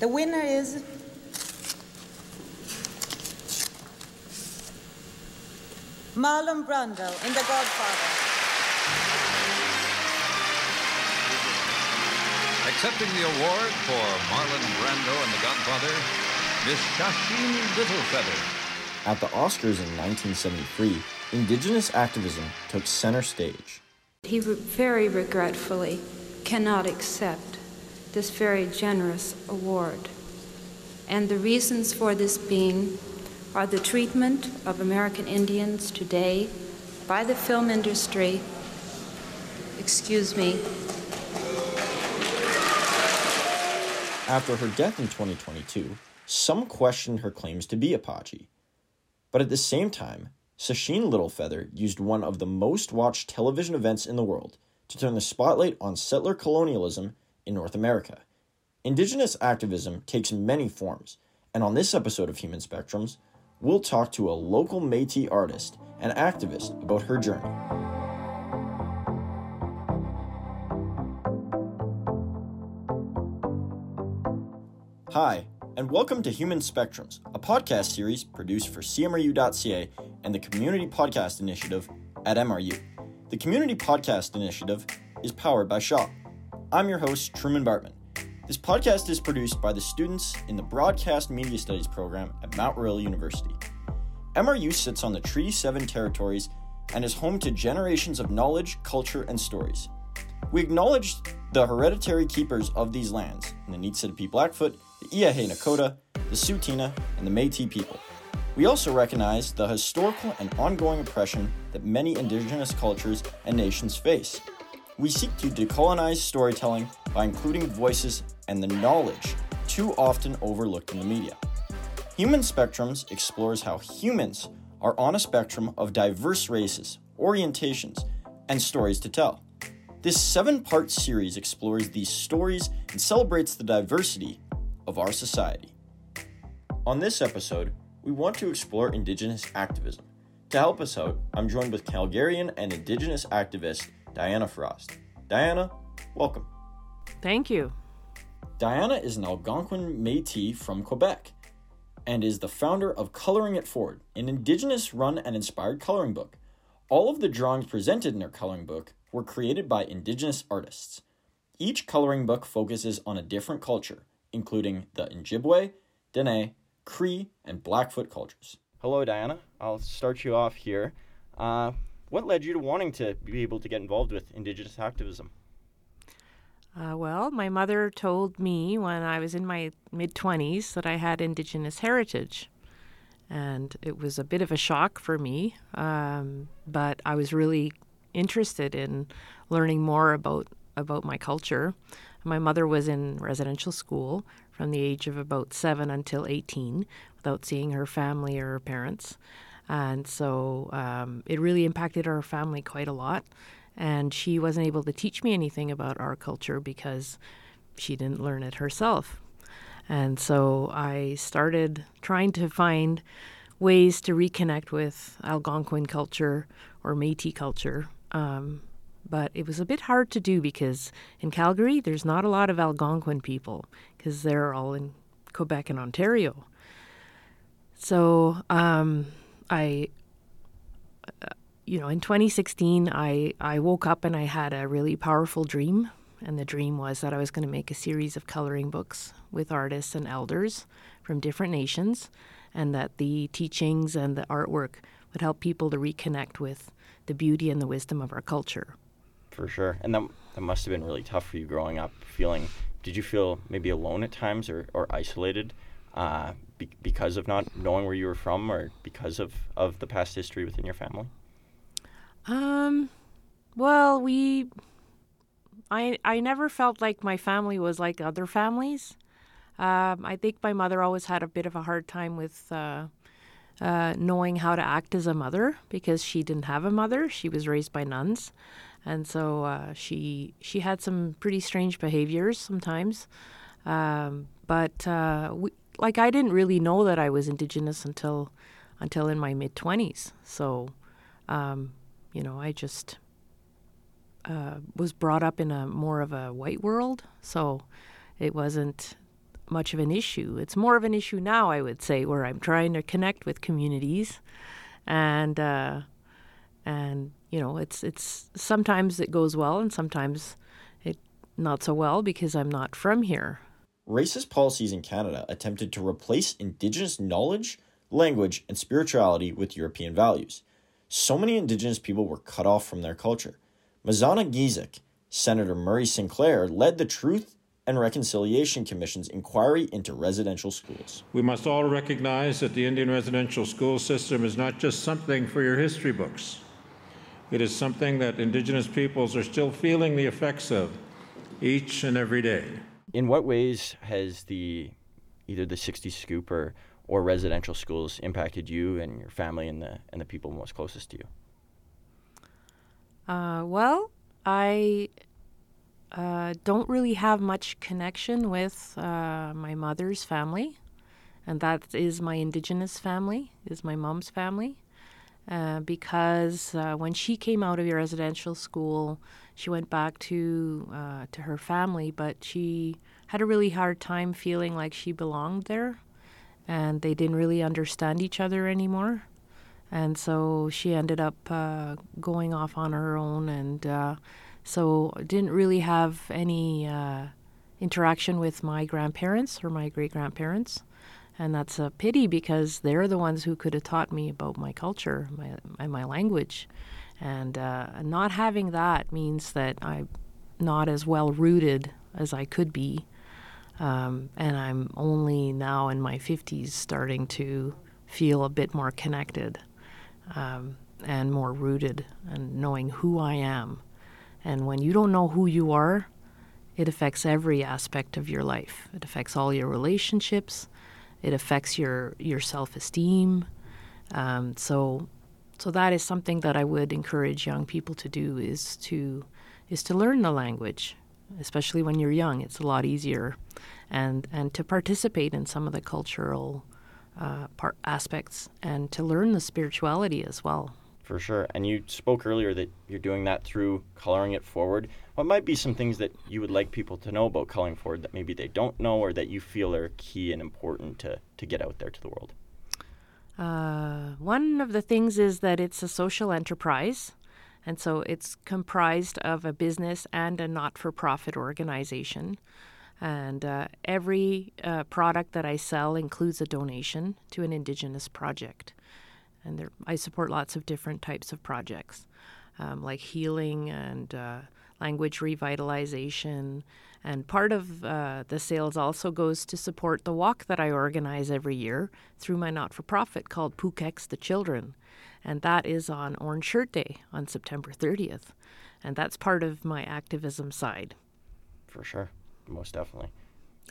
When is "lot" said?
202.92-203.24, 222.28-222.50, 432.46-432.64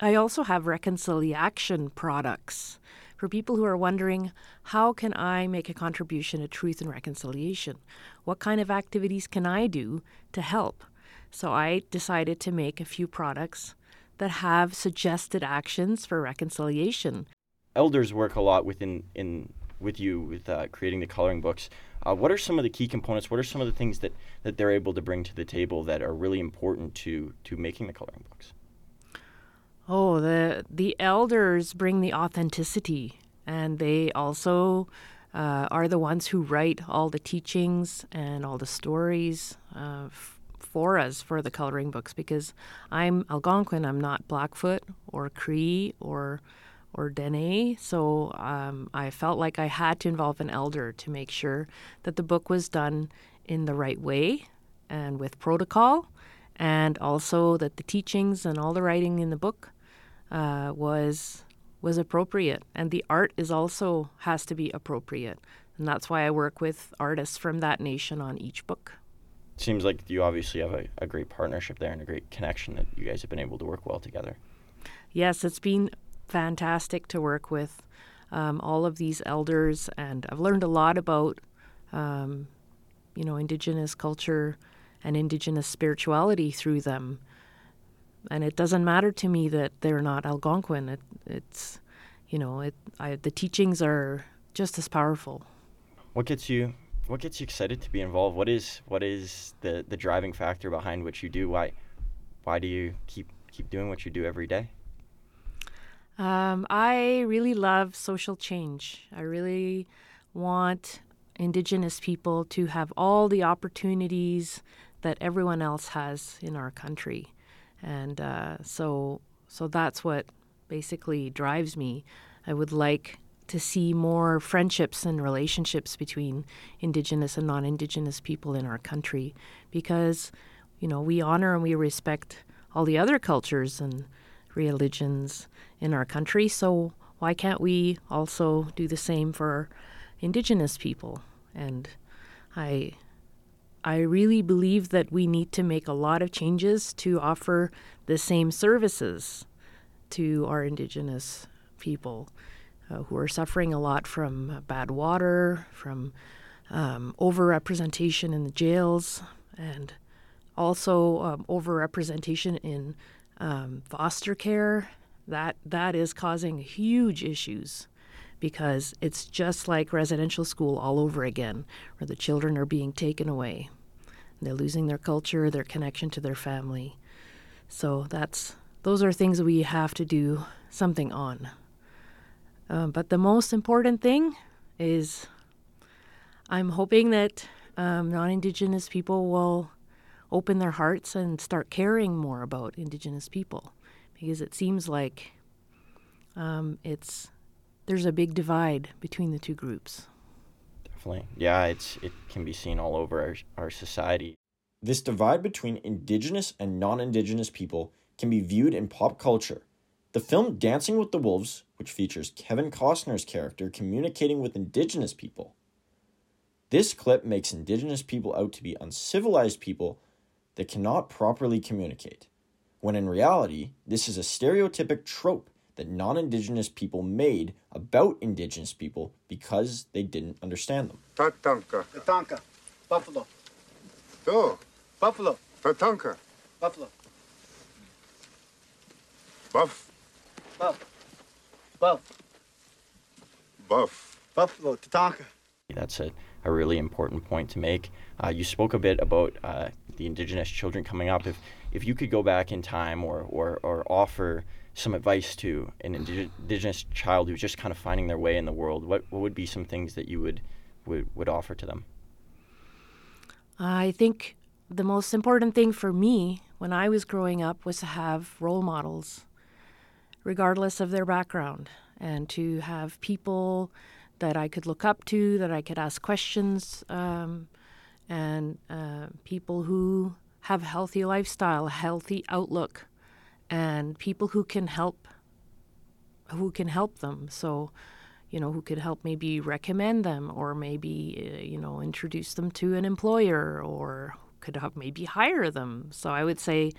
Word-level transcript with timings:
I 0.01 0.15
also 0.15 0.43
have 0.43 0.65
reconciliation 0.65 1.89
products 1.89 2.79
for 3.17 3.27
people 3.27 3.57
who 3.57 3.65
are 3.65 3.75
wondering 3.75 4.31
how 4.63 4.93
can 4.93 5.13
I 5.13 5.45
make 5.45 5.67
a 5.67 5.73
contribution 5.73 6.39
to 6.39 6.47
truth 6.47 6.79
and 6.79 6.89
reconciliation? 6.89 7.77
What 8.23 8.39
kind 8.39 8.61
of 8.61 8.71
activities 8.71 9.27
can 9.27 9.45
I 9.45 9.67
do 9.67 10.01
to 10.31 10.41
help? 10.41 10.85
So 11.31 11.51
I 11.51 11.83
decided 11.91 12.39
to 12.41 12.51
make 12.51 12.79
a 12.79 12.85
few 12.85 13.07
products 13.07 13.75
that 14.17 14.31
have 14.31 14.73
suggested 14.73 15.43
actions 15.43 16.05
for 16.05 16.21
reconciliation. 16.21 17.27
Elders 17.75 18.13
work 18.13 18.35
a 18.35 18.41
lot 18.41 18.65
within 18.65 19.03
in 19.15 19.53
with 19.79 19.99
you 19.99 20.19
with 20.19 20.49
uh, 20.49 20.67
creating 20.71 20.99
the 20.99 21.07
coloring 21.07 21.41
books. 21.41 21.69
Uh, 22.05 22.13
what 22.13 22.31
are 22.31 22.37
some 22.37 22.59
of 22.59 22.63
the 22.63 22.69
key 22.69 22.87
components? 22.87 23.29
What 23.31 23.39
are 23.39 23.43
some 23.43 23.61
of 23.61 23.67
the 23.67 23.73
things 23.73 23.99
that, 23.99 24.13
that 24.43 24.57
they're 24.57 24.71
able 24.71 24.93
to 24.93 25.01
bring 25.01 25.23
to 25.23 25.35
the 25.35 25.45
table 25.45 25.83
that 25.85 26.01
are 26.01 26.13
really 26.13 26.39
important 26.39 26.95
to 26.95 27.33
to 27.45 27.57
making 27.57 27.87
the 27.87 27.93
coloring 27.93 28.23
books? 28.29 28.53
Oh, 29.87 30.19
the 30.19 30.63
the 30.69 30.95
elders 30.99 31.73
bring 31.73 32.01
the 32.01 32.13
authenticity, 32.13 33.19
and 33.47 33.79
they 33.79 34.11
also 34.11 34.87
uh, 35.33 35.67
are 35.71 35.87
the 35.87 35.99
ones 35.99 36.27
who 36.27 36.41
write 36.41 36.81
all 36.87 37.09
the 37.09 37.19
teachings 37.19 38.05
and 38.11 38.45
all 38.45 38.57
the 38.57 38.65
stories 38.65 39.57
uh, 39.75 40.05
f- 40.05 40.38
for 40.63 40.97
us 40.97 41.21
for 41.21 41.41
the 41.41 41.51
coloring 41.51 41.91
books. 41.91 42.13
Because 42.13 42.53
I'm 42.91 43.25
Algonquin, 43.29 43.85
I'm 43.85 44.01
not 44.01 44.27
Blackfoot 44.27 44.83
or 45.07 45.29
Cree 45.29 45.93
or 45.99 46.41
or 46.93 47.09
Dene, 47.09 47.77
so 47.77 48.31
um, 48.33 48.89
I 48.93 49.11
felt 49.11 49.37
like 49.37 49.59
I 49.59 49.67
had 49.67 49.99
to 50.01 50.09
involve 50.09 50.39
an 50.41 50.49
elder 50.49 50.91
to 50.91 51.09
make 51.11 51.29
sure 51.29 51.67
that 52.01 52.15
the 52.15 52.23
book 52.23 52.49
was 52.49 52.67
done 52.67 53.11
in 53.45 53.65
the 53.65 53.75
right 53.75 54.01
way 54.01 54.47
and 54.89 55.19
with 55.19 55.37
protocol, 55.37 56.07
and 56.55 56.97
also 56.97 57.57
that 57.57 57.77
the 57.77 57.83
teachings 57.83 58.45
and 58.45 58.57
all 58.57 58.73
the 58.73 58.81
writing 58.81 59.19
in 59.19 59.29
the 59.29 59.37
book 59.37 59.69
uh, 60.31 60.73
was 60.75 61.43
was 61.81 61.97
appropriate, 61.97 62.63
and 62.75 62.91
the 62.91 63.05
art 63.09 63.33
is 63.37 63.51
also 63.51 64.09
has 64.19 64.45
to 64.47 64.55
be 64.55 64.71
appropriate, 64.71 65.39
and 65.77 65.87
that's 65.87 66.09
why 66.09 66.25
I 66.25 66.31
work 66.31 66.59
with 66.59 66.93
artists 66.99 67.37
from 67.37 67.59
that 67.59 67.79
nation 67.79 68.19
on 68.19 68.37
each 68.37 68.65
book. 68.67 68.93
Seems 69.59 69.83
like 69.83 70.09
you 70.09 70.23
obviously 70.23 70.61
have 70.61 70.73
a, 70.73 70.85
a 70.99 71.07
great 71.07 71.29
partnership 71.29 71.79
there 71.79 71.91
and 71.91 72.01
a 72.01 72.05
great 72.05 72.29
connection 72.31 72.75
that 72.75 72.85
you 72.95 73.05
guys 73.05 73.21
have 73.21 73.29
been 73.29 73.39
able 73.39 73.57
to 73.57 73.65
work 73.65 73.85
well 73.85 73.99
together. 73.99 74.37
Yes, 75.11 75.43
it's 75.43 75.59
been 75.59 75.89
fantastic 76.27 77.07
to 77.09 77.19
work 77.19 77.51
with 77.51 77.81
um, 78.31 78.61
all 78.61 78.85
of 78.85 78.97
these 78.97 79.21
elders, 79.25 79.89
and 79.97 80.25
I've 80.29 80.39
learned 80.39 80.63
a 80.63 80.67
lot 80.67 80.97
about, 80.97 81.39
um, 81.91 82.47
you 83.15 83.23
know, 83.23 83.35
Indigenous 83.35 83.95
culture 83.95 84.57
and 85.03 85.17
Indigenous 85.17 85.67
spirituality 85.67 86.51
through 86.51 86.81
them 86.81 87.19
and 88.29 88.43
it 88.43 88.55
doesn't 88.55 88.83
matter 88.83 89.11
to 89.11 89.29
me 89.29 89.47
that 89.49 89.71
they're 89.81 90.01
not 90.01 90.25
Algonquin. 90.25 90.89
It, 90.89 90.99
it's, 91.25 91.79
you 92.29 92.39
know, 92.39 92.61
it. 92.61 92.73
I, 92.99 93.15
the 93.15 93.31
teachings 93.31 93.81
are 93.81 94.25
just 94.53 94.77
as 94.77 94.87
powerful. 94.87 95.43
What 96.13 96.25
gets 96.25 96.49
you? 96.49 96.73
What 97.09 97.21
gets 97.21 97.39
you 97.39 97.43
excited 97.43 97.81
to 97.81 97.89
be 97.89 98.01
involved? 98.01 98.35
What 98.35 98.47
is 98.47 98.81
what 98.85 99.01
is 99.01 99.55
the 99.61 99.83
the 99.89 99.97
driving 99.97 100.31
factor 100.31 100.69
behind 100.69 101.03
what 101.03 101.23
you 101.23 101.29
do? 101.29 101.49
Why 101.49 101.71
why 102.43 102.59
do 102.59 102.67
you 102.67 102.93
keep 103.07 103.31
keep 103.51 103.67
doing 103.71 103.89
what 103.89 104.05
you 104.05 104.11
do 104.11 104.25
every 104.25 104.45
day? 104.45 104.69
Um, 106.19 106.67
I 106.69 107.21
really 107.21 107.55
love 107.55 107.95
social 107.95 108.35
change. 108.35 109.07
I 109.11 109.21
really 109.21 109.87
want 110.35 111.01
Indigenous 111.39 111.99
people 111.99 112.45
to 112.45 112.67
have 112.67 112.93
all 112.95 113.27
the 113.27 113.41
opportunities 113.41 114.61
that 115.01 115.17
everyone 115.19 115.63
else 115.63 115.87
has 115.87 116.37
in 116.43 116.55
our 116.55 116.69
country, 116.69 117.33
and 117.81 118.21
uh, 118.21 118.57
so 118.61 119.19
so 119.47 119.67
that's 119.67 120.03
what 120.03 120.27
basically 120.67 121.31
drives 121.31 121.75
me. 121.75 122.05
I 122.45 122.53
would 122.53 122.71
like 122.71 123.17
to 123.49 123.59
see 123.59 123.93
more 123.93 124.39
friendships 124.39 125.05
and 125.05 125.21
relationships 125.21 125.95
between 125.95 126.45
Indigenous 126.79 127.37
and 127.37 127.47
non-Indigenous 127.47 128.19
people 128.19 128.55
in 128.55 128.65
our 128.65 128.77
country, 128.77 129.35
because 129.71 130.31
you 130.79 130.87
know 130.87 131.01
we 131.01 131.21
honor 131.21 131.53
and 131.53 131.63
we 131.63 131.75
respect 131.75 132.43
all 132.73 132.85
the 132.85 132.97
other 132.97 133.19
cultures 133.19 133.81
and 133.81 134.05
religions 134.55 135.47
in 135.79 135.93
our 135.93 136.05
country. 136.05 136.47
So 136.47 136.93
why 137.19 137.33
can't 137.33 137.61
we 137.61 137.97
also 138.09 138.67
do 138.75 138.87
the 138.87 138.97
same 138.97 139.33
for 139.33 139.69
Indigenous 140.19 140.77
people? 140.77 141.21
And 141.53 141.89
I 142.55 142.93
I 143.83 143.99
really 143.99 144.41
believe 144.41 144.89
that 144.89 145.11
we 145.11 145.25
need 145.25 145.51
to 145.53 145.63
make 145.63 145.87
a 145.87 145.93
lot 145.93 146.21
of 146.21 146.31
changes 146.31 146.93
to 146.95 147.19
offer 147.19 147.71
the 148.05 148.17
same 148.17 148.51
services 148.51 149.45
to 150.11 150.45
our 150.47 150.63
Indigenous 150.63 151.47
people 151.79 152.29
uh, 152.89 153.03
who 153.03 153.17
are 153.17 153.27
suffering 153.27 153.73
a 153.73 153.79
lot 153.79 154.07
from 154.07 154.63
bad 154.67 154.91
water, 154.91 155.67
from 155.71 156.13
um, 156.69 157.15
overrepresentation 157.19 158.33
in 158.33 158.43
the 158.43 158.51
jails, 158.51 159.21
and 159.57 159.93
also 160.57 161.21
um, 161.21 161.45
overrepresentation 161.47 162.59
in 162.63 162.95
um, 163.37 163.83
foster 163.89 164.35
care. 164.35 164.89
That 165.27 165.55
that 165.65 165.95
is 165.95 166.13
causing 166.13 166.57
huge 166.57 167.23
issues 167.23 167.87
because 168.39 168.93
it's 169.01 169.25
just 169.25 169.67
like 169.67 169.93
residential 169.93 170.45
school 170.45 170.77
all 170.77 170.99
over 170.99 171.23
again, 171.23 171.65
where 171.97 172.07
the 172.07 172.15
children 172.15 172.57
are 172.57 172.65
being 172.65 172.93
taken 172.93 173.29
away. 173.29 173.69
They're 174.41 174.53
losing 174.53 174.87
their 174.87 174.97
culture, 174.97 175.49
their 175.49 175.63
connection 175.63 176.09
to 176.11 176.21
their 176.21 176.35
family. 176.35 176.97
So 177.67 178.05
that's 178.09 178.55
those 178.83 179.03
are 179.03 179.11
things 179.11 179.41
we 179.41 179.63
have 179.63 179.93
to 179.95 180.05
do 180.05 180.45
something 180.69 181.11
on. 181.11 181.49
Um, 182.69 182.91
but 182.91 183.09
the 183.09 183.17
most 183.17 183.51
important 183.51 184.01
thing 184.01 184.35
is 184.77 185.27
I'm 186.49 186.69
hoping 186.69 187.09
that 187.09 187.47
um, 187.77 188.11
non 188.11 188.29
Indigenous 188.29 188.89
people 188.89 189.29
will 189.29 189.71
open 190.31 190.59
their 190.59 190.71
hearts 190.71 191.15
and 191.15 191.41
start 191.41 191.69
caring 191.69 192.15
more 192.15 192.41
about 192.43 192.75
Indigenous 192.77 193.27
people 193.27 193.73
because 194.13 194.41
it 194.41 194.53
seems 194.53 194.87
like 194.87 195.31
um, 196.35 196.77
it's 196.83 197.29
there's 197.87 198.05
a 198.05 198.11
big 198.11 198.33
divide 198.33 198.89
between 198.99 199.31
the 199.31 199.39
two 199.39 199.55
groups. 199.55 200.07
Definitely. 200.83 201.25
Yeah, 201.37 201.65
it's 201.65 201.97
it 202.03 202.11
can 202.29 202.45
be 202.45 202.53
seen 202.53 202.79
all 202.79 202.95
over 202.95 203.21
our, 203.21 203.35
our 203.57 203.69
society. 203.69 204.35
This 204.81 205.01
divide 205.01 205.41
between 205.41 205.81
indigenous 205.83 206.53
and 206.59 206.79
non-indigenous 206.79 207.49
people 207.49 207.91
can 208.17 208.29
be 208.29 208.41
viewed 208.41 208.73
in 208.73 208.87
pop 208.87 209.17
culture. 209.17 209.61
The 210.11 210.19
film 210.19 210.57
Dancing 210.57 210.97
with 210.97 211.11
the 211.11 211.19
Wolves, 211.19 211.63
which 211.77 211.91
features 211.91 212.33
Kevin 212.35 212.71
Costner's 212.71 213.23
character 213.23 213.69
communicating 213.69 214.39
with 214.39 214.55
indigenous 214.55 215.13
people. 215.13 215.53
This 216.71 216.95
clip 216.95 217.25
makes 217.25 217.53
indigenous 217.53 218.01
people 218.01 218.35
out 218.35 218.51
to 218.53 218.63
be 218.63 218.75
uncivilized 218.81 219.59
people 219.59 219.99
that 220.55 220.67
cannot 220.67 221.09
properly 221.09 221.59
communicate, 221.59 222.25
when 222.79 222.95
in 222.95 223.07
reality, 223.07 223.69
this 223.85 224.09
is 224.09 224.17
a 224.17 224.21
stereotypic 224.21 225.05
trope 225.05 225.51
that 225.75 225.87
non 225.87 226.17
Indigenous 226.17 226.69
people 226.69 227.03
made 227.03 227.53
about 227.71 228.17
Indigenous 228.19 228.73
people 228.73 229.13
because 229.27 229.85
they 229.93 230.03
didn't 230.03 230.37
understand 230.41 230.89
them. 230.89 230.97
Tatanka. 231.15 231.85
Tatanka. 231.93 232.39
Buffalo. 232.89 233.27
Do. 234.25 234.57
Buffalo. 234.99 235.37
Tatanka. 235.61 236.17
Buffalo. 236.59 236.89
Buff. 239.53 239.88
Buff. 240.59 240.85
Buff. 241.79 242.01
Buff. 243.69 244.19
Buffalo. 244.35 244.75
Tatanka. 244.75 245.23
That's 245.73 245.99
a, 246.01 246.11
a 246.43 246.51
really 246.51 246.77
important 246.77 247.23
point 247.23 247.49
to 247.51 247.59
make. 247.59 247.91
Uh, 248.21 248.29
you 248.29 248.43
spoke 248.43 248.73
a 248.73 248.79
bit 248.79 248.99
about 248.99 249.37
uh, 249.43 249.69
the 249.95 250.05
Indigenous 250.05 250.49
children 250.49 250.83
coming 250.83 251.09
up. 251.09 251.25
If 251.25 251.39
if 251.71 251.85
you 251.85 251.95
could 251.95 252.11
go 252.11 252.21
back 252.21 252.51
in 252.51 252.61
time 252.61 253.05
or 253.05 253.21
or, 253.21 253.59
or 253.63 253.89
offer 253.89 254.43
some 254.73 254.93
advice 254.93 255.35
to 255.35 255.71
an 255.81 255.95
indigenous 255.95 256.85
child 256.93 257.27
who's 257.27 257.41
just 257.41 257.57
kind 257.57 257.71
of 257.71 257.77
finding 257.77 258.07
their 258.07 258.17
way 258.17 258.37
in 258.37 258.45
the 258.45 258.51
world, 258.51 258.83
what, 258.83 259.03
what 259.09 259.19
would 259.19 259.35
be 259.35 259.45
some 259.45 259.65
things 259.65 259.95
that 259.95 260.07
you 260.07 260.21
would, 260.21 260.41
would, 260.85 261.07
would 261.15 261.27
offer 261.27 261.53
to 261.53 261.65
them? 261.65 261.83
I 263.57 263.91
think 263.91 264.37
the 264.69 264.85
most 264.85 265.13
important 265.13 265.53
thing 265.53 265.73
for 265.73 265.91
me 265.91 266.43
when 266.59 266.71
I 266.71 266.87
was 266.87 267.03
growing 267.03 267.41
up 267.41 267.65
was 267.65 267.79
to 267.79 267.87
have 267.87 268.35
role 268.39 268.61
models, 268.61 269.25
regardless 270.23 270.79
of 270.79 270.91
their 270.91 271.05
background, 271.05 271.69
and 271.99 272.29
to 272.29 272.59
have 272.59 272.99
people 273.01 273.71
that 274.19 274.35
I 274.35 274.47
could 274.47 274.65
look 274.65 274.83
up 274.83 275.05
to, 275.05 275.37
that 275.37 275.51
I 275.51 275.61
could 275.61 275.79
ask 275.79 276.01
questions, 276.01 276.83
um, 276.89 277.47
and 278.07 278.57
uh, 278.69 279.07
people 279.23 279.63
who 279.63 280.15
have 280.41 280.61
healthy 280.61 281.05
lifestyle, 281.05 281.67
healthy 281.67 282.23
outlook, 282.29 282.87
and 283.49 283.97
people 283.97 284.29
who 284.29 284.43
can 284.43 284.67
help 284.67 285.07
who 286.31 286.51
can 286.51 286.67
help 286.67 286.99
them. 286.99 287.27
So 287.29 287.71
you 288.29 288.39
know 288.39 288.51
who 288.51 288.61
could 288.61 288.77
help 288.77 288.99
maybe 289.03 289.39
recommend 289.39 290.03
them 290.03 290.31
or 290.33 290.53
maybe 290.53 291.33
uh, 291.33 291.43
you 291.43 291.57
know 291.57 291.81
introduce 291.81 292.33
them 292.33 292.51
to 292.51 292.75
an 292.75 292.85
employer 292.85 293.61
or 293.63 294.15
could 294.39 294.55
help 294.57 294.75
maybe 294.75 295.05
hire 295.05 295.49
them. 295.49 295.89
So 295.91 296.09
i 296.11 296.23
would 296.23 296.39
say 296.39 296.71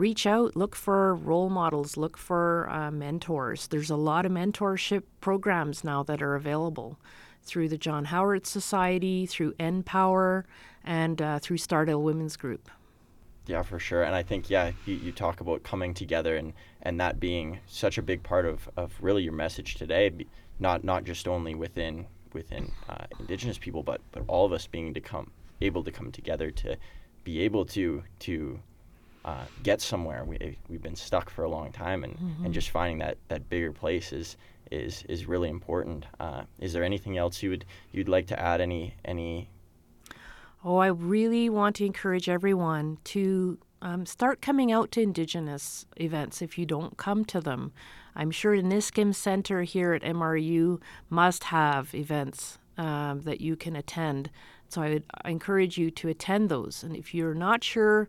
reach 0.00 0.26
out 0.26 0.56
look 0.56 0.74
for 0.74 1.14
role 1.14 1.50
models 1.50 1.98
look 1.98 2.16
for 2.16 2.68
uh, 2.70 2.90
mentors 2.90 3.68
there's 3.68 3.90
a 3.90 3.96
lot 3.96 4.24
of 4.24 4.32
mentorship 4.32 5.02
programs 5.20 5.84
now 5.84 6.02
that 6.02 6.22
are 6.22 6.34
available 6.34 6.98
through 7.42 7.68
the 7.68 7.76
john 7.76 8.06
howard 8.06 8.46
society 8.46 9.26
through 9.26 9.52
npower 9.54 10.44
and 10.84 11.20
uh, 11.20 11.38
through 11.38 11.58
stardale 11.58 12.02
women's 12.02 12.36
group 12.36 12.70
yeah, 13.46 13.62
for 13.62 13.80
sure. 13.80 14.04
And 14.04 14.14
I 14.14 14.22
think, 14.22 14.48
yeah, 14.48 14.70
you, 14.86 14.94
you 14.94 15.10
talk 15.10 15.40
about 15.40 15.64
coming 15.64 15.92
together 15.92 16.36
and, 16.36 16.52
and 16.82 17.00
that 17.00 17.18
being 17.18 17.58
such 17.66 17.98
a 17.98 18.02
big 18.02 18.22
part 18.22 18.46
of, 18.46 18.68
of 18.76 18.92
really 19.00 19.24
your 19.24 19.32
message 19.32 19.74
today, 19.74 20.12
not 20.60 20.84
not 20.84 21.02
just 21.02 21.26
only 21.26 21.56
within 21.56 22.06
within 22.32 22.70
uh, 22.88 23.06
Indigenous 23.18 23.58
people, 23.58 23.82
but 23.82 24.00
but 24.12 24.22
all 24.28 24.46
of 24.46 24.52
us 24.52 24.68
being 24.68 24.94
to 24.94 25.00
come 25.00 25.32
able 25.60 25.82
to 25.82 25.90
come 25.90 26.12
together 26.12 26.52
to 26.52 26.76
be 27.24 27.40
able 27.40 27.64
to 27.64 28.04
to 28.20 28.60
uh, 29.24 29.44
get 29.62 29.80
somewhere. 29.80 30.24
We 30.24 30.58
we've 30.68 30.82
been 30.82 30.96
stuck 30.96 31.30
for 31.30 31.44
a 31.44 31.48
long 31.48 31.72
time, 31.72 32.04
and, 32.04 32.14
mm-hmm. 32.14 32.44
and 32.46 32.54
just 32.54 32.70
finding 32.70 32.98
that, 32.98 33.18
that 33.28 33.48
bigger 33.48 33.72
place 33.72 34.12
is 34.12 34.36
is 34.70 35.04
is 35.08 35.26
really 35.26 35.48
important. 35.48 36.06
Uh, 36.18 36.42
is 36.58 36.72
there 36.72 36.84
anything 36.84 37.18
else 37.18 37.42
you 37.42 37.50
would 37.50 37.64
you'd 37.92 38.08
like 38.08 38.26
to 38.28 38.40
add? 38.40 38.60
Any 38.60 38.94
any 39.04 39.48
Oh, 40.62 40.76
I 40.76 40.88
really 40.88 41.48
want 41.48 41.76
to 41.76 41.86
encourage 41.86 42.28
everyone 42.28 42.98
to 43.04 43.58
um, 43.80 44.04
start 44.04 44.42
coming 44.42 44.70
out 44.70 44.90
to 44.92 45.00
Indigenous 45.00 45.86
events 45.96 46.42
if 46.42 46.58
you 46.58 46.66
don't 46.66 46.98
come 46.98 47.24
to 47.26 47.40
them. 47.40 47.72
I'm 48.14 48.30
sure 48.30 48.54
Iniskim 48.54 49.14
Center 49.14 49.62
here 49.62 49.94
at 49.94 50.02
MRU 50.02 50.78
must 51.08 51.44
have 51.44 51.94
events 51.94 52.58
um, 52.76 53.22
that 53.22 53.40
you 53.40 53.56
can 53.56 53.74
attend. 53.74 54.30
So 54.68 54.82
I 54.82 54.90
would 54.90 55.04
encourage 55.24 55.78
you 55.78 55.90
to 55.92 56.08
attend 56.08 56.50
those. 56.50 56.82
And 56.82 56.94
if 56.94 57.14
you're 57.14 57.34
not 57.34 57.64
sure 57.64 58.08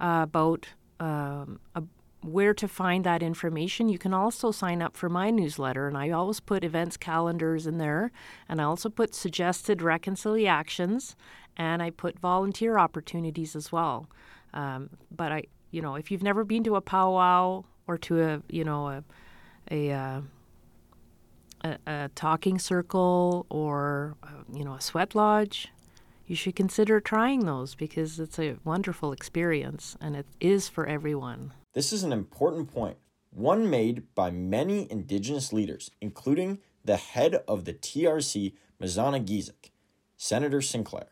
uh, 0.00 0.20
about 0.22 0.68
um, 0.98 1.60
a, 1.74 1.82
where 2.22 2.52
to 2.54 2.68
find 2.68 3.04
that 3.04 3.22
information, 3.22 3.88
you 3.88 3.98
can 3.98 4.12
also 4.12 4.50
sign 4.50 4.82
up 4.82 4.96
for 4.96 5.08
my 5.08 5.30
newsletter. 5.30 5.88
And 5.88 5.96
I 5.96 6.10
always 6.10 6.40
put 6.40 6.64
events 6.64 6.96
calendars 6.96 7.66
in 7.66 7.78
there. 7.78 8.12
And 8.48 8.60
I 8.60 8.64
also 8.64 8.88
put 8.88 9.14
suggested 9.14 9.82
reconciliations 9.82 11.16
and 11.56 11.82
I 11.82 11.90
put 11.90 12.18
volunteer 12.18 12.78
opportunities 12.78 13.56
as 13.56 13.72
well. 13.72 14.08
Um, 14.52 14.90
but 15.14 15.32
I, 15.32 15.44
you 15.70 15.80
know, 15.82 15.94
if 15.94 16.10
you've 16.10 16.22
never 16.22 16.44
been 16.44 16.64
to 16.64 16.76
a 16.76 16.80
powwow 16.80 17.64
or 17.86 17.98
to 17.98 18.22
a, 18.22 18.42
you 18.48 18.64
know, 18.64 18.88
a, 18.88 19.04
a, 19.70 19.92
uh, 19.92 20.20
a, 21.64 21.76
a 21.86 22.10
talking 22.14 22.58
circle 22.58 23.46
or, 23.48 24.16
uh, 24.22 24.42
you 24.52 24.64
know, 24.64 24.74
a 24.74 24.80
sweat 24.80 25.14
lodge, 25.14 25.68
you 26.30 26.36
should 26.36 26.54
consider 26.54 27.00
trying 27.00 27.44
those 27.44 27.74
because 27.74 28.20
it's 28.20 28.38
a 28.38 28.56
wonderful 28.62 29.12
experience 29.12 29.96
and 30.00 30.14
it 30.14 30.26
is 30.40 30.68
for 30.68 30.86
everyone. 30.86 31.52
This 31.74 31.92
is 31.92 32.04
an 32.04 32.12
important 32.12 32.72
point, 32.72 32.96
one 33.30 33.68
made 33.68 34.14
by 34.14 34.30
many 34.30 34.90
Indigenous 34.90 35.52
leaders, 35.52 35.90
including 36.00 36.60
the 36.84 36.96
head 36.96 37.42
of 37.48 37.64
the 37.64 37.74
TRC, 37.74 38.54
Mazina 38.80 39.26
Giizhik, 39.26 39.72
Senator 40.16 40.62
Sinclair 40.62 41.08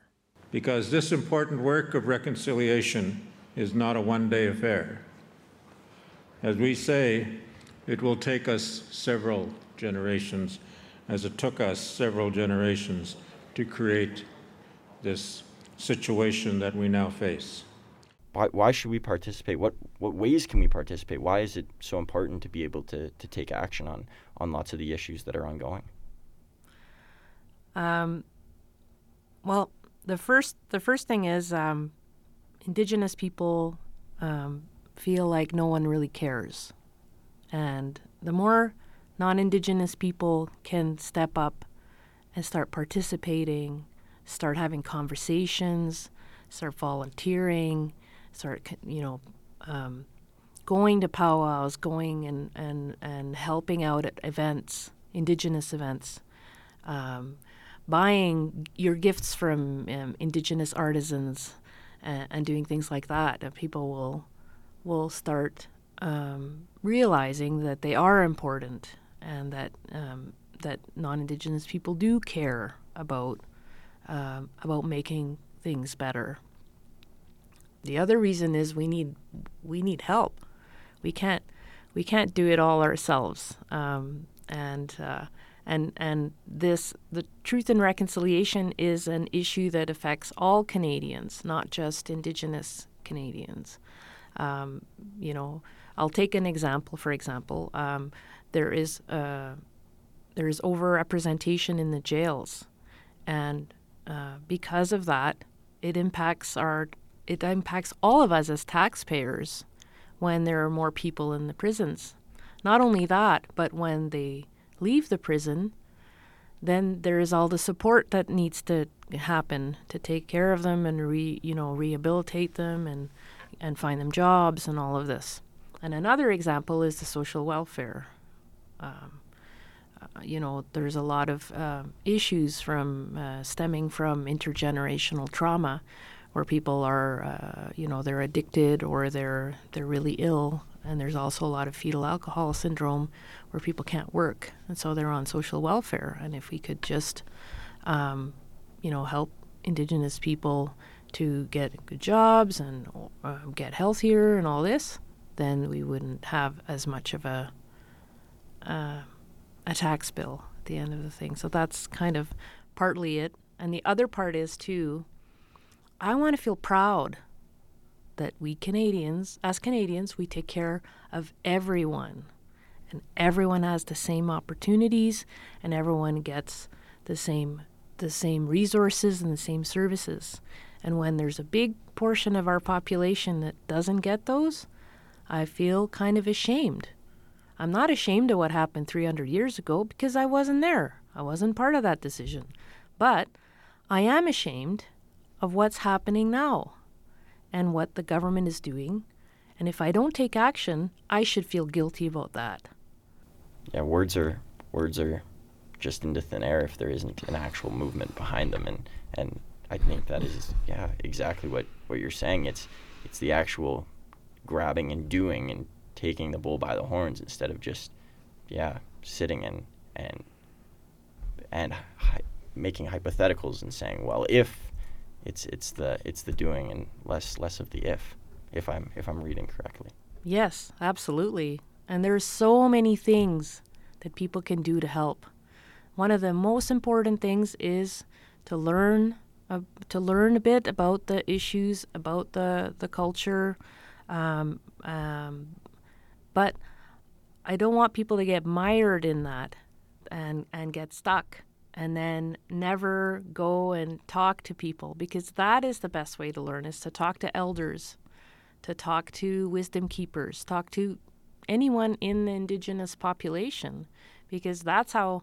because 0.50 0.90
this 0.90 1.12
important 1.12 1.60
work 1.60 1.94
of 1.94 2.06
reconciliation 2.06 3.26
is 3.56 3.74
not 3.74 3.96
a 3.96 4.00
one 4.00 4.28
day 4.30 4.46
affair. 4.46 5.02
As 6.42 6.56
we 6.56 6.74
say, 6.74 7.26
It 7.86 8.02
will 8.02 8.16
take 8.16 8.48
us 8.48 8.82
several 8.90 9.48
generations, 9.78 10.58
as 11.08 11.24
it 11.24 11.38
took 11.38 11.58
us 11.58 11.80
several 11.80 12.30
generations 12.30 13.16
to 13.54 13.64
create 13.64 14.26
this 15.02 15.42
situation 15.76 16.58
that 16.58 16.74
we 16.74 16.88
now 16.88 17.08
face. 17.08 17.64
Why, 18.32 18.48
why 18.48 18.70
should 18.72 18.90
we 18.90 18.98
participate? 18.98 19.58
What 19.58 19.74
what 19.98 20.14
ways 20.14 20.46
can 20.46 20.60
we 20.60 20.68
participate? 20.68 21.20
Why 21.20 21.40
is 21.40 21.56
it 21.56 21.66
so 21.80 21.98
important 21.98 22.42
to 22.42 22.48
be 22.48 22.62
able 22.62 22.82
to, 22.84 23.10
to 23.10 23.28
take 23.28 23.50
action 23.50 23.88
on, 23.88 24.08
on 24.36 24.52
lots 24.52 24.72
of 24.72 24.78
the 24.78 24.92
issues 24.92 25.24
that 25.24 25.34
are 25.34 25.46
ongoing? 25.46 25.82
Um, 27.74 28.24
well, 29.44 29.70
the 30.04 30.18
first 30.18 30.56
the 30.70 30.80
first 30.80 31.08
thing 31.08 31.24
is 31.24 31.52
um, 31.52 31.92
Indigenous 32.66 33.14
people 33.14 33.78
um, 34.20 34.64
feel 34.96 35.26
like 35.26 35.54
no 35.54 35.66
one 35.66 35.86
really 35.86 36.08
cares, 36.08 36.72
and 37.50 38.00
the 38.22 38.32
more 38.32 38.74
non-Indigenous 39.18 39.94
people 39.94 40.48
can 40.62 40.96
step 40.98 41.36
up 41.36 41.64
and 42.36 42.44
start 42.44 42.70
participating, 42.70 43.84
start 44.28 44.56
having 44.56 44.82
conversations, 44.82 46.10
start 46.50 46.74
volunteering, 46.74 47.92
start 48.32 48.68
you 48.86 49.02
know 49.02 49.20
um, 49.62 50.04
going 50.66 51.00
to 51.00 51.08
powwows, 51.08 51.76
going 51.76 52.26
and, 52.26 52.50
and, 52.54 52.94
and 53.00 53.34
helping 53.36 53.82
out 53.82 54.04
at 54.04 54.20
events, 54.22 54.90
Indigenous 55.14 55.72
events. 55.72 56.20
Um, 56.84 57.38
buying 57.88 58.66
your 58.76 58.94
gifts 58.94 59.34
from 59.34 59.88
um, 59.88 60.14
indigenous 60.20 60.74
artisans 60.74 61.54
and, 62.02 62.28
and, 62.30 62.46
doing 62.46 62.64
things 62.66 62.90
like 62.90 63.08
that, 63.08 63.42
and 63.42 63.54
people 63.54 63.88
will 63.88 64.26
will 64.84 65.08
start 65.08 65.66
um, 66.02 66.68
realizing 66.82 67.64
that 67.64 67.82
they 67.82 67.94
are 67.94 68.22
important 68.22 68.94
and 69.20 69.52
that 69.52 69.72
um, 69.92 70.34
that 70.62 70.80
non-indigenous 70.96 71.66
people 71.66 71.94
do 71.94 72.20
care 72.20 72.76
about 72.94 73.40
um, 74.08 74.50
about 74.62 74.84
making 74.84 75.38
things 75.62 75.94
better. 75.94 76.38
The 77.84 77.98
other 77.98 78.18
reason 78.18 78.54
is 78.54 78.74
we 78.74 78.88
need 78.88 79.14
we 79.62 79.82
need 79.82 80.02
help. 80.02 80.44
We 81.02 81.12
can't 81.12 81.42
we 81.94 82.04
can't 82.04 82.34
do 82.34 82.48
it 82.48 82.58
all 82.58 82.82
ourselves, 82.82 83.56
um, 83.70 84.26
and 84.48 84.94
uh, 85.00 85.26
and 85.64 85.92
and 85.96 86.32
this 86.46 86.94
the 87.12 87.24
truth 87.44 87.70
and 87.70 87.80
reconciliation 87.80 88.72
is 88.78 89.06
an 89.08 89.28
issue 89.32 89.70
that 89.70 89.88
affects 89.90 90.32
all 90.36 90.64
Canadians, 90.64 91.44
not 91.44 91.70
just 91.70 92.10
Indigenous 92.10 92.88
Canadians. 93.04 93.78
Um, 94.36 94.82
you 95.18 95.34
know, 95.34 95.62
I'll 95.96 96.10
take 96.10 96.34
an 96.34 96.46
example. 96.46 96.96
For 96.96 97.12
example, 97.12 97.70
um, 97.74 98.12
there 98.52 98.72
is 98.72 99.00
uh, 99.08 99.52
there 100.34 100.48
is 100.48 100.60
overrepresentation 100.62 101.78
in 101.78 101.90
the 101.90 102.00
jails, 102.00 102.66
and 103.26 103.72
uh, 104.08 104.38
because 104.46 104.92
of 104.92 105.04
that, 105.04 105.44
it 105.82 105.96
impacts 105.96 106.56
our 106.56 106.88
it 107.26 107.44
impacts 107.44 107.92
all 108.02 108.22
of 108.22 108.32
us 108.32 108.48
as 108.48 108.64
taxpayers 108.64 109.64
when 110.18 110.44
there 110.44 110.64
are 110.64 110.70
more 110.70 110.90
people 110.90 111.34
in 111.34 111.46
the 111.46 111.52
prisons. 111.52 112.14
Not 112.64 112.80
only 112.80 113.04
that, 113.04 113.44
but 113.54 113.74
when 113.74 114.08
they 114.08 114.46
leave 114.80 115.10
the 115.10 115.18
prison, 115.18 115.74
then 116.62 117.02
there 117.02 117.20
is 117.20 117.32
all 117.32 117.46
the 117.46 117.58
support 117.58 118.10
that 118.10 118.30
needs 118.30 118.62
to 118.62 118.86
happen 119.14 119.76
to 119.88 119.98
take 119.98 120.26
care 120.26 120.52
of 120.54 120.62
them 120.62 120.86
and 120.86 121.06
re, 121.06 121.38
you 121.42 121.54
know 121.54 121.72
rehabilitate 121.72 122.54
them 122.54 122.86
and 122.86 123.10
and 123.60 123.78
find 123.78 124.00
them 124.00 124.12
jobs 124.12 124.66
and 124.66 124.78
all 124.78 124.96
of 124.96 125.06
this. 125.06 125.42
And 125.82 125.94
another 125.94 126.30
example 126.30 126.82
is 126.82 126.98
the 126.98 127.04
social 127.04 127.44
welfare. 127.44 128.06
Um, 128.80 129.20
you 130.22 130.40
know, 130.40 130.64
there's 130.72 130.96
a 130.96 131.02
lot 131.02 131.28
of 131.28 131.52
uh, 131.52 131.82
issues 132.04 132.60
from 132.60 133.16
uh, 133.16 133.42
stemming 133.42 133.88
from 133.88 134.26
intergenerational 134.26 135.30
trauma, 135.30 135.82
where 136.32 136.44
people 136.44 136.84
are, 136.84 137.24
uh, 137.24 137.72
you 137.74 137.88
know, 137.88 138.02
they're 138.02 138.20
addicted 138.20 138.82
or 138.82 139.10
they're 139.10 139.54
they're 139.72 139.86
really 139.86 140.14
ill, 140.14 140.64
and 140.84 141.00
there's 141.00 141.16
also 141.16 141.44
a 141.44 141.48
lot 141.48 141.68
of 141.68 141.76
fetal 141.76 142.04
alcohol 142.04 142.52
syndrome, 142.52 143.10
where 143.50 143.60
people 143.60 143.84
can't 143.84 144.12
work, 144.12 144.52
and 144.68 144.76
so 144.76 144.94
they're 144.94 145.10
on 145.10 145.26
social 145.26 145.62
welfare. 145.62 146.18
And 146.22 146.34
if 146.34 146.50
we 146.50 146.58
could 146.58 146.82
just, 146.82 147.22
um, 147.84 148.34
you 148.82 148.90
know, 148.90 149.04
help 149.04 149.30
Indigenous 149.64 150.18
people 150.18 150.74
to 151.12 151.44
get 151.44 151.86
good 151.86 152.00
jobs 152.00 152.60
and 152.60 152.86
uh, 153.24 153.38
get 153.54 153.74
healthier 153.74 154.36
and 154.36 154.46
all 154.46 154.62
this, 154.62 154.98
then 155.36 155.68
we 155.70 155.82
wouldn't 155.82 156.26
have 156.26 156.60
as 156.68 156.86
much 156.86 157.14
of 157.14 157.24
a 157.24 157.50
uh, 158.62 159.00
a 159.68 159.74
tax 159.74 160.10
bill 160.10 160.44
at 160.58 160.64
the 160.64 160.78
end 160.78 160.94
of 160.94 161.02
the 161.02 161.10
thing. 161.10 161.36
So 161.36 161.46
that's 161.46 161.86
kind 161.86 162.16
of 162.16 162.30
partly 162.74 163.18
it. 163.18 163.34
And 163.58 163.72
the 163.72 163.84
other 163.84 164.08
part 164.08 164.34
is 164.34 164.56
too, 164.56 165.04
I 166.00 166.14
want 166.14 166.34
to 166.34 166.42
feel 166.42 166.56
proud 166.56 167.18
that 168.16 168.32
we 168.40 168.54
Canadians, 168.54 169.38
as 169.44 169.58
Canadians, 169.58 170.16
we 170.16 170.26
take 170.26 170.46
care 170.46 170.82
of 171.12 171.34
everyone 171.44 172.24
and 172.90 173.02
everyone 173.16 173.62
has 173.62 173.84
the 173.84 173.94
same 173.94 174.30
opportunities 174.30 175.26
and 175.62 175.74
everyone 175.74 176.22
gets 176.22 176.68
the 177.04 177.16
same 177.16 177.62
the 177.98 178.10
same 178.10 178.46
resources 178.46 179.20
and 179.20 179.32
the 179.32 179.36
same 179.36 179.64
services. 179.64 180.40
And 180.84 180.98
when 180.98 181.16
there's 181.16 181.40
a 181.40 181.44
big 181.44 181.74
portion 181.96 182.36
of 182.36 182.46
our 182.46 182.60
population 182.60 183.40
that 183.40 183.56
doesn't 183.66 183.98
get 183.98 184.26
those, 184.26 184.68
I 185.28 185.44
feel 185.44 185.88
kind 185.88 186.16
of 186.16 186.28
ashamed. 186.28 186.90
I'm 187.58 187.70
not 187.70 187.90
ashamed 187.90 188.30
of 188.30 188.38
what 188.38 188.50
happened 188.50 188.88
300 188.88 189.28
years 189.28 189.58
ago 189.58 189.84
because 189.84 190.14
I 190.16 190.26
wasn't 190.26 190.60
there. 190.60 191.00
I 191.14 191.22
wasn't 191.22 191.56
part 191.56 191.74
of 191.74 191.82
that 191.82 192.00
decision. 192.00 192.46
But 192.98 193.28
I 193.90 194.00
am 194.00 194.26
ashamed 194.26 194.84
of 195.40 195.54
what's 195.54 195.78
happening 195.78 196.30
now 196.30 196.74
and 197.52 197.74
what 197.74 197.94
the 197.94 198.02
government 198.02 198.48
is 198.48 198.60
doing. 198.60 199.04
And 199.58 199.68
if 199.68 199.80
I 199.80 199.90
don't 199.90 200.14
take 200.14 200.36
action, 200.36 200.90
I 201.10 201.22
should 201.22 201.46
feel 201.46 201.66
guilty 201.66 202.06
about 202.06 202.32
that 202.34 202.68
yeah, 203.72 203.82
words 203.82 204.16
are 204.16 204.40
words 204.72 204.98
are 204.98 205.22
just 205.78 206.04
into 206.04 206.20
thin 206.20 206.42
air 206.42 206.60
if 206.60 206.76
there 206.76 206.90
isn't 206.90 207.22
an 207.24 207.36
actual 207.36 207.70
movement 207.70 208.14
behind 208.14 208.52
them, 208.52 208.66
and 208.66 208.88
and 209.14 209.40
I 209.70 209.78
think 209.78 210.06
that 210.06 210.22
is 210.22 210.54
yeah 210.66 210.88
exactly 211.00 211.48
what 211.48 211.66
what 211.86 211.98
you're 211.98 212.10
saying. 212.10 212.46
It's 212.46 212.68
it's 213.04 213.18
the 213.18 213.32
actual 213.32 213.86
grabbing 214.46 214.92
and 214.92 215.08
doing 215.08 215.50
and 215.50 215.66
taking 215.98 216.30
the 216.30 216.38
bull 216.38 216.58
by 216.58 216.76
the 216.76 216.82
horns 216.82 217.20
instead 217.20 217.50
of 217.50 217.58
just 217.60 217.90
yeah 218.48 218.78
sitting 219.02 219.44
and 219.44 219.64
and 219.96 220.22
and 221.50 221.74
making 222.54 222.86
hypotheticals 222.86 223.62
and 223.62 223.74
saying 223.74 224.04
well 224.04 224.24
if 224.28 224.70
it's 225.24 225.46
it's 225.46 225.72
the 225.72 225.98
it's 226.04 226.22
the 226.22 226.32
doing 226.32 226.70
and 226.70 226.86
less 227.04 227.38
less 227.38 227.58
of 227.60 227.70
the 227.70 227.80
if 227.80 228.16
if 228.52 228.68
I'm 228.68 228.90
if 228.96 229.08
I'm 229.08 229.22
reading 229.22 229.46
correctly. 229.46 229.90
Yes, 230.24 230.72
absolutely. 230.80 231.60
And 231.88 232.04
there's 232.04 232.24
so 232.24 232.68
many 232.68 232.96
things 232.96 233.62
that 234.00 234.14
people 234.14 234.42
can 234.42 234.62
do 234.62 234.80
to 234.80 234.86
help. 234.86 235.26
One 235.94 236.10
of 236.10 236.20
the 236.20 236.32
most 236.32 236.70
important 236.70 237.20
things 237.20 237.56
is 237.58 238.04
to 238.44 238.56
learn 238.56 239.16
uh, 239.50 239.60
to 239.88 240.00
learn 240.00 240.36
a 240.36 240.40
bit 240.40 240.66
about 240.66 241.06
the 241.06 241.28
issues, 241.30 241.86
about 241.94 242.32
the 242.32 242.74
the 242.78 242.88
culture. 242.88 243.58
Um, 244.08 244.60
um, 244.84 245.48
but 246.34 246.56
I 247.44 247.56
don't 247.56 247.74
want 247.74 247.92
people 247.92 248.16
to 248.16 248.24
get 248.24 248.44
mired 248.44 249.04
in 249.04 249.22
that 249.24 249.56
and 250.10 250.46
and 250.52 250.72
get 250.72 250.92
stuck 250.92 251.42
and 251.74 251.96
then 251.96 252.36
never 252.50 253.22
go 253.32 253.72
and 253.72 254.06
talk 254.08 254.42
to 254.42 254.54
people 254.54 254.94
because 254.94 255.30
that 255.32 255.64
is 255.64 255.78
the 255.78 255.88
best 255.88 256.18
way 256.18 256.32
to 256.32 256.40
learn 256.40 256.64
is 256.64 256.80
to 256.80 256.90
talk 256.90 257.18
to 257.18 257.36
elders, 257.36 257.96
to 258.62 258.74
talk 258.74 259.12
to 259.12 259.48
wisdom 259.48 259.86
keepers, 259.88 260.44
talk 260.44 260.70
to 260.72 260.98
anyone 261.48 261.94
in 262.00 262.24
the 262.24 262.32
indigenous 262.32 262.94
population 262.94 263.86
because 264.28 264.62
that's 264.62 264.92
how 264.92 265.22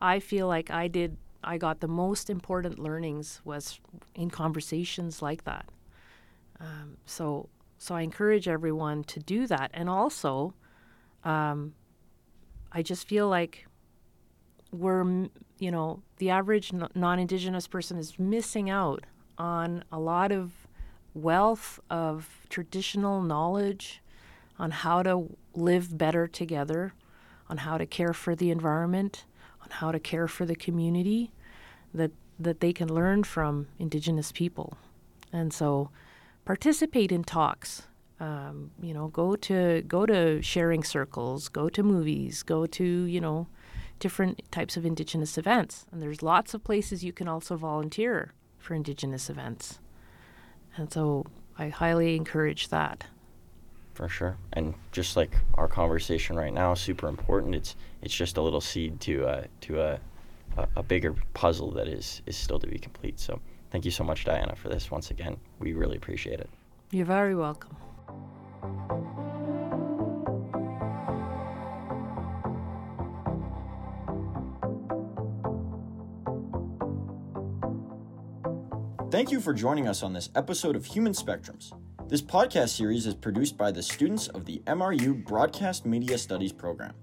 I 0.00 0.20
feel 0.20 0.46
like 0.46 0.70
I 0.70 0.88
did 0.88 1.16
I 1.42 1.58
got 1.58 1.80
the 1.80 1.88
most 1.88 2.30
important 2.30 2.78
learnings 2.78 3.40
was 3.44 3.80
in 4.14 4.30
conversations 4.30 5.20
like 5.20 5.44
that. 5.44 5.68
Um, 6.60 6.96
so 7.04 7.48
so 7.78 7.94
I 7.94 8.02
encourage 8.02 8.48
everyone 8.48 9.04
to 9.04 9.20
do 9.20 9.46
that, 9.46 9.70
and 9.74 9.88
also, 9.88 10.54
um, 11.24 11.74
I 12.72 12.82
just 12.82 13.06
feel 13.06 13.28
like 13.28 13.66
we're 14.72 15.28
you 15.58 15.70
know 15.70 16.02
the 16.18 16.30
average 16.30 16.72
non-indigenous 16.72 17.68
person 17.68 17.96
is 17.98 18.18
missing 18.18 18.68
out 18.68 19.04
on 19.38 19.84
a 19.92 19.98
lot 19.98 20.32
of 20.32 20.52
wealth 21.14 21.78
of 21.90 22.28
traditional 22.48 23.22
knowledge 23.22 24.02
on 24.58 24.70
how 24.70 25.02
to 25.02 25.36
live 25.54 25.96
better 25.96 26.26
together, 26.26 26.92
on 27.48 27.58
how 27.58 27.78
to 27.78 27.86
care 27.86 28.12
for 28.12 28.34
the 28.34 28.50
environment, 28.50 29.24
on 29.62 29.70
how 29.70 29.92
to 29.92 29.98
care 29.98 30.28
for 30.28 30.44
the 30.44 30.56
community 30.56 31.32
that 31.92 32.10
that 32.38 32.60
they 32.60 32.72
can 32.72 32.92
learn 32.92 33.22
from 33.22 33.68
indigenous 33.78 34.32
people. 34.32 34.76
And 35.32 35.52
so 35.52 35.90
participate 36.44 37.12
in 37.12 37.24
talks 37.24 37.88
Um, 38.20 38.70
you 38.80 38.94
know, 38.94 39.08
go 39.08 39.36
to 39.36 39.82
go 39.88 40.06
to 40.06 40.40
sharing 40.42 40.84
circles, 40.84 41.48
go 41.50 41.68
to 41.68 41.82
movies, 41.82 42.44
go 42.44 42.66
to 42.66 42.84
you 42.84 43.20
know 43.20 43.46
different 43.98 44.40
types 44.50 44.76
of 44.76 44.84
Indigenous 44.86 45.36
events, 45.36 45.84
and 45.90 46.00
there's 46.00 46.22
lots 46.22 46.54
of 46.54 46.62
places 46.62 47.02
you 47.02 47.12
can 47.12 47.28
also 47.28 47.56
volunteer 47.56 48.32
for 48.58 48.74
Indigenous 48.74 49.28
events, 49.28 49.80
and 50.76 50.92
so 50.92 51.26
I 51.58 51.68
highly 51.70 52.14
encourage 52.16 52.68
that. 52.68 53.06
For 53.94 54.08
sure, 54.08 54.36
and 54.52 54.74
just 54.92 55.16
like 55.16 55.36
our 55.54 55.68
conversation 55.68 56.36
right 56.36 56.54
now, 56.54 56.74
super 56.74 57.08
important. 57.08 57.54
It's 57.54 57.76
it's 58.02 58.14
just 58.14 58.36
a 58.36 58.42
little 58.42 58.60
seed 58.60 59.00
to 59.00 59.26
uh, 59.26 59.44
to 59.62 59.80
a, 59.80 60.00
a 60.56 60.68
a 60.76 60.82
bigger 60.82 61.14
puzzle 61.34 61.72
that 61.72 61.88
is 61.88 62.22
is 62.26 62.36
still 62.36 62.60
to 62.60 62.66
be 62.66 62.78
complete. 62.78 63.18
So 63.20 63.40
thank 63.74 63.84
you 63.84 63.90
so 63.90 64.04
much, 64.04 64.24
Diana, 64.24 64.54
for 64.54 64.68
this 64.68 64.88
once 64.88 65.10
again. 65.10 65.36
We 65.58 65.72
really 65.72 65.96
appreciate 65.96 66.38
it. 66.38 66.48
You're 66.92 67.04
very 67.04 67.34
welcome. 67.34 67.76
Thank 79.10 79.32
you 79.32 79.40
for 79.40 79.52
joining 79.52 79.88
us 79.88 80.04
on 80.04 80.12
this 80.12 80.30
episode 80.36 80.76
of 80.76 80.86
Human 80.86 81.12
Spectrums. 81.12 81.72
This 82.08 82.22
podcast 82.22 82.76
series 82.76 83.08
is 83.08 83.14
produced 83.14 83.58
by 83.58 83.72
the 83.72 83.82
students 83.82 84.28
of 84.28 84.44
the 84.44 84.62
MRU 84.68 85.24
Broadcast 85.24 85.84
Media 85.84 86.16
Studies 86.16 86.52
program. 86.52 86.94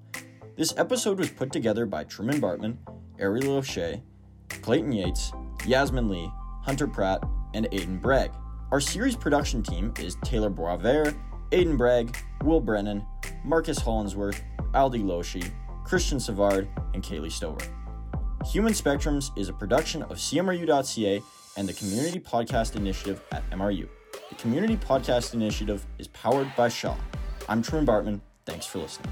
This 0.56 0.74
episode 0.78 1.20
was 1.20 1.32
put 1.32 1.52
together 1.52 1.86
by 1.86 2.06
Truman 2.06 2.40
Bartman, 2.40 2.78
Ariel 3.20 3.58
O'Shea, 3.58 4.02
Clayton 4.48 4.94
Yates, 4.94 5.34
Yasmin 5.66 6.08
Lee, 6.08 6.32
Hunter 6.62 6.88
Pratt, 6.88 7.24
and 7.54 7.70
Aiden 7.72 8.02
Bragg. 8.02 8.32
Our 8.72 8.80
series 8.80 9.16
production 9.16 9.62
team 9.64 9.94
is 10.00 10.16
Taylor 10.24 10.50
Boisvert, 10.50 11.18
Aiden 11.52 11.78
Bragg, 11.78 12.16
Will 12.44 12.62
Brennan, 12.62 13.06
Marcus 13.44 13.80
Hollinsworth, 13.80 14.40
Aldi 14.74 15.04
Loshi, 15.04 15.52
Christian 15.84 16.20
Savard, 16.20 16.70
and 16.94 17.04
Kaylee 17.04 17.32
Stover. 17.32 17.66
Human 18.46 18.74
Spectrums 18.74 19.38
is 19.38 19.50
a 19.50 19.54
production 19.54 20.04
of 20.04 20.18
CMRU.ca 20.18 21.22
and 21.58 21.68
the 21.68 21.74
Community 21.74 22.20
Podcast 22.20 22.76
Initiative 22.76 23.22
at 23.32 23.48
MRU. 23.52 23.88
The 24.30 24.36
Community 24.36 24.78
Podcast 24.78 25.34
Initiative 25.34 25.86
is 26.00 26.08
powered 26.08 26.56
by 26.56 26.70
Shaw. 26.70 26.96
I'm 27.50 27.62
Truman 27.62 27.86
Bartman. 27.86 28.22
Thanks 28.46 28.66
for 28.66 28.80
listening. 28.80 29.12